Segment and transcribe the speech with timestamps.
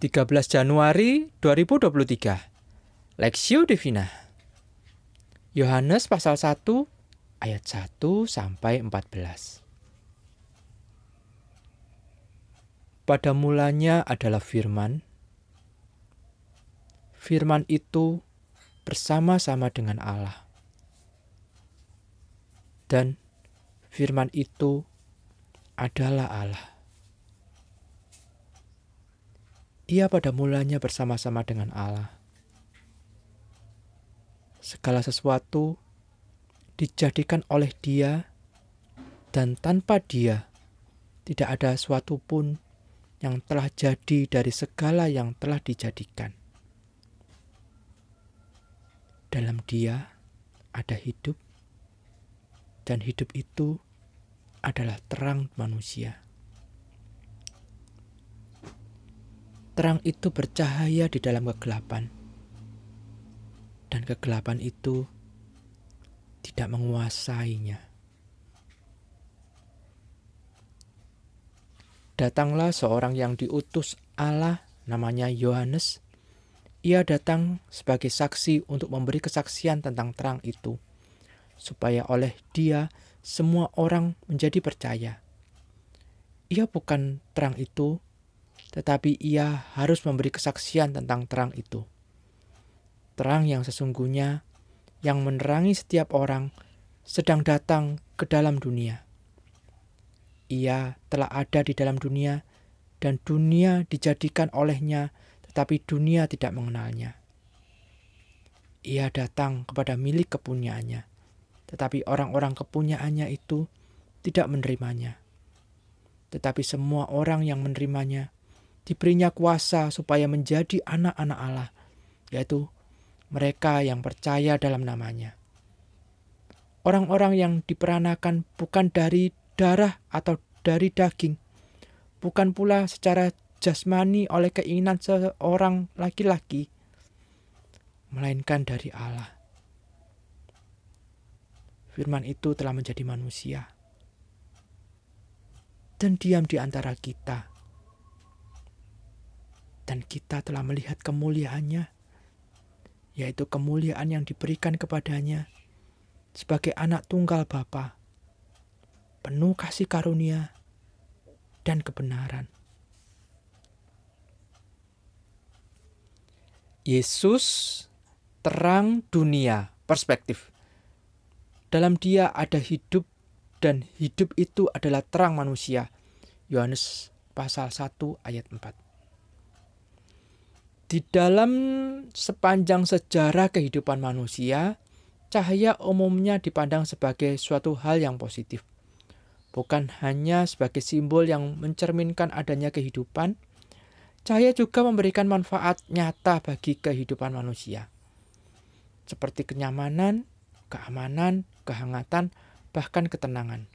[0.00, 4.08] 13 Januari 2023 Lexio Divina.
[5.52, 6.56] Yohanes pasal 1
[7.44, 9.60] ayat 1 sampai 14
[13.04, 15.04] Pada mulanya adalah firman.
[17.12, 18.24] Firman itu
[18.88, 20.48] bersama-sama dengan Allah.
[22.88, 23.20] Dan
[23.92, 24.88] firman itu
[25.76, 26.79] adalah Allah
[29.90, 32.14] Ia pada mulanya bersama-sama dengan Allah.
[34.62, 35.82] Segala sesuatu
[36.78, 38.30] dijadikan oleh Dia,
[39.34, 40.46] dan tanpa Dia
[41.26, 42.62] tidak ada sesuatu pun
[43.18, 46.38] yang telah jadi dari segala yang telah dijadikan.
[49.26, 50.06] Dalam Dia
[50.70, 51.34] ada hidup,
[52.86, 53.82] dan hidup itu
[54.62, 56.29] adalah terang manusia.
[59.80, 62.12] Terang itu bercahaya di dalam kegelapan,
[63.88, 65.08] dan kegelapan itu
[66.44, 67.80] tidak menguasainya.
[72.20, 76.04] Datanglah seorang yang diutus Allah, namanya Yohanes.
[76.84, 80.76] Ia datang sebagai saksi untuk memberi kesaksian tentang terang itu,
[81.56, 82.92] supaya oleh Dia
[83.24, 85.24] semua orang menjadi percaya.
[86.52, 87.96] Ia bukan terang itu,
[88.70, 91.88] tetapi ia harus memberi kesaksian tentang terang itu.
[93.16, 94.44] Terang yang sesungguhnya,
[95.00, 96.52] yang menerangi setiap orang,
[97.04, 99.02] sedang datang ke dalam dunia.
[100.52, 102.44] Ia telah ada di dalam dunia,
[103.00, 105.10] dan dunia dijadikan olehnya,
[105.48, 107.16] tetapi dunia tidak mengenalnya.
[108.84, 111.04] Ia datang kepada milik kepunyaannya,
[111.68, 113.68] tetapi orang-orang kepunyaannya itu
[114.20, 115.20] tidak menerimanya.
[116.30, 118.32] Tetapi semua orang yang menerimanya,
[118.84, 121.68] diberinya kuasa supaya menjadi anak-anak Allah,
[122.32, 122.66] yaitu
[123.30, 125.38] mereka yang percaya dalam namanya.
[126.82, 131.36] Orang-orang yang diperanakan bukan dari darah atau dari daging,
[132.24, 136.72] bukan pula secara jasmani oleh keinginan seorang laki-laki,
[138.10, 139.36] melainkan dari Allah.
[141.92, 143.68] Firman itu telah menjadi manusia
[146.00, 147.49] dan diam di antara kita
[149.90, 151.90] dan kita telah melihat kemuliaannya,
[153.18, 155.50] yaitu kemuliaan yang diberikan kepadanya
[156.30, 157.98] sebagai anak tunggal Bapa,
[159.18, 160.54] penuh kasih karunia
[161.66, 162.46] dan kebenaran.
[166.86, 167.90] Yesus
[168.46, 170.54] terang dunia perspektif.
[171.66, 173.10] Dalam dia ada hidup
[173.58, 175.90] dan hidup itu adalah terang manusia.
[176.46, 177.90] Yohanes pasal 1
[178.22, 178.89] ayat 4.
[180.90, 181.52] Di dalam
[182.10, 184.74] sepanjang sejarah kehidupan manusia,
[185.30, 188.66] cahaya umumnya dipandang sebagai suatu hal yang positif,
[189.54, 193.38] bukan hanya sebagai simbol yang mencerminkan adanya kehidupan.
[194.26, 197.86] Cahaya juga memberikan manfaat nyata bagi kehidupan manusia,
[199.06, 200.26] seperti kenyamanan,
[200.74, 202.34] keamanan, kehangatan,
[202.74, 203.70] bahkan ketenangan.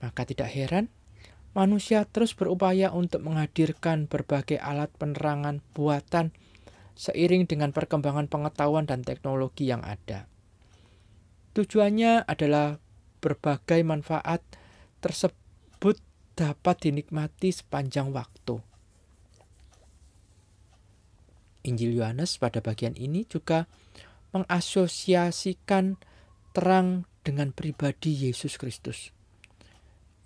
[0.00, 0.88] Maka tidak heran
[1.58, 6.30] manusia terus berupaya untuk menghadirkan berbagai alat penerangan buatan
[6.94, 10.30] seiring dengan perkembangan pengetahuan dan teknologi yang ada.
[11.58, 12.78] Tujuannya adalah
[13.18, 14.38] berbagai manfaat
[15.02, 15.98] tersebut
[16.38, 18.62] dapat dinikmati sepanjang waktu.
[21.66, 23.66] Injil Yohanes pada bagian ini juga
[24.30, 25.98] mengasosiasikan
[26.54, 29.17] terang dengan pribadi Yesus Kristus.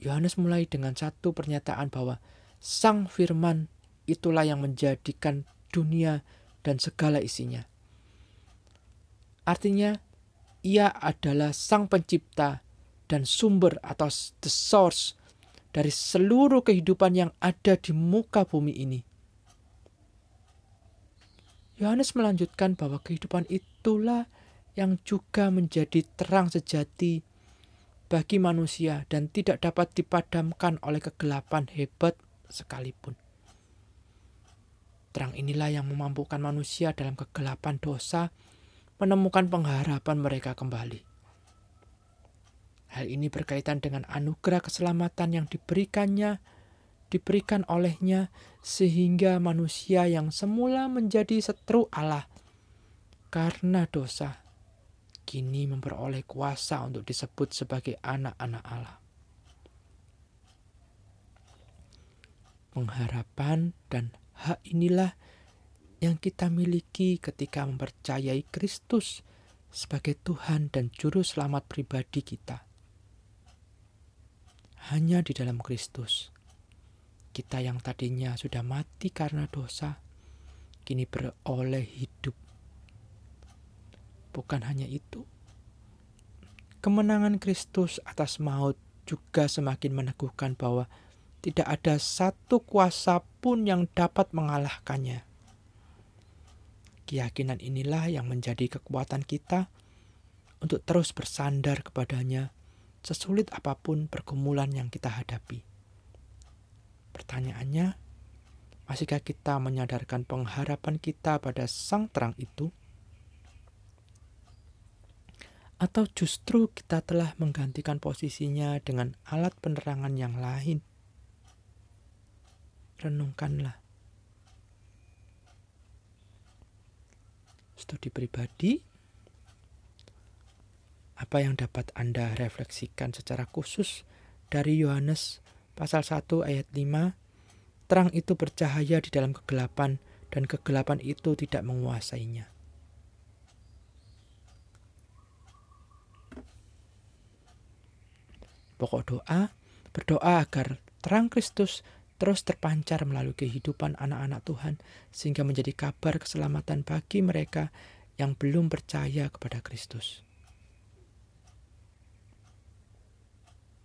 [0.02, 2.18] Yohanes mulai dengan satu pernyataan bahwa
[2.58, 3.70] Sang Firman
[4.10, 6.26] itulah yang menjadikan dunia
[6.66, 7.62] dan segala isinya.
[9.46, 9.94] Artinya,
[10.66, 12.62] ia adalah Sang Pencipta
[13.06, 14.10] dan sumber atau
[14.42, 15.14] the source
[15.70, 19.00] dari seluruh kehidupan yang ada di muka bumi ini.
[21.78, 24.30] Yohanes melanjutkan bahwa kehidupan itulah
[24.78, 27.31] yang juga menjadi terang sejati
[28.12, 32.12] bagi manusia dan tidak dapat dipadamkan oleh kegelapan hebat
[32.52, 33.16] sekalipun.
[35.16, 38.28] Terang inilah yang memampukan manusia dalam kegelapan dosa
[39.00, 41.00] menemukan pengharapan mereka kembali.
[42.92, 46.44] Hal ini berkaitan dengan anugerah keselamatan yang diberikannya,
[47.08, 48.28] diberikan olehnya,
[48.60, 52.28] sehingga manusia yang semula menjadi setru Allah
[53.32, 54.44] karena dosa
[55.22, 58.98] kini memperoleh kuasa untuk disebut sebagai anak-anak Allah.
[62.72, 65.14] Pengharapan dan hak inilah
[66.02, 69.22] yang kita miliki ketika mempercayai Kristus
[69.70, 72.66] sebagai Tuhan dan Juru Selamat pribadi kita.
[74.92, 76.34] Hanya di dalam Kristus,
[77.32, 80.02] kita yang tadinya sudah mati karena dosa,
[80.84, 82.51] kini beroleh hidup.
[84.32, 85.28] Bukan hanya itu,
[86.80, 90.88] kemenangan Kristus atas maut juga semakin meneguhkan bahwa
[91.42, 95.26] tidak ada satu kuasa pun yang dapat mengalahkannya.
[97.04, 99.68] Keyakinan inilah yang menjadi kekuatan kita
[100.62, 102.54] untuk terus bersandar kepadanya
[103.02, 105.66] sesulit apa pun pergumulan yang kita hadapi.
[107.10, 107.98] Pertanyaannya,
[108.86, 112.70] masihkah kita menyadarkan pengharapan kita pada sang terang itu?
[115.82, 120.78] Atau justru kita telah menggantikan posisinya dengan alat penerangan yang lain?
[123.02, 123.82] Renungkanlah.
[127.82, 128.78] studi pribadi,
[131.18, 134.06] apa yang dapat Anda refleksikan secara khusus
[134.46, 135.42] dari Yohanes
[135.74, 139.98] pasal 1 ayat 5, terang itu bercahaya di dalam kegelapan
[140.30, 142.46] dan kegelapan itu tidak menguasainya.
[148.82, 149.54] Pokok doa,
[149.94, 151.86] berdoa agar terang Kristus
[152.18, 154.74] terus terpancar melalui kehidupan anak-anak Tuhan,
[155.14, 157.70] sehingga menjadi kabar keselamatan bagi mereka
[158.18, 160.26] yang belum percaya kepada Kristus.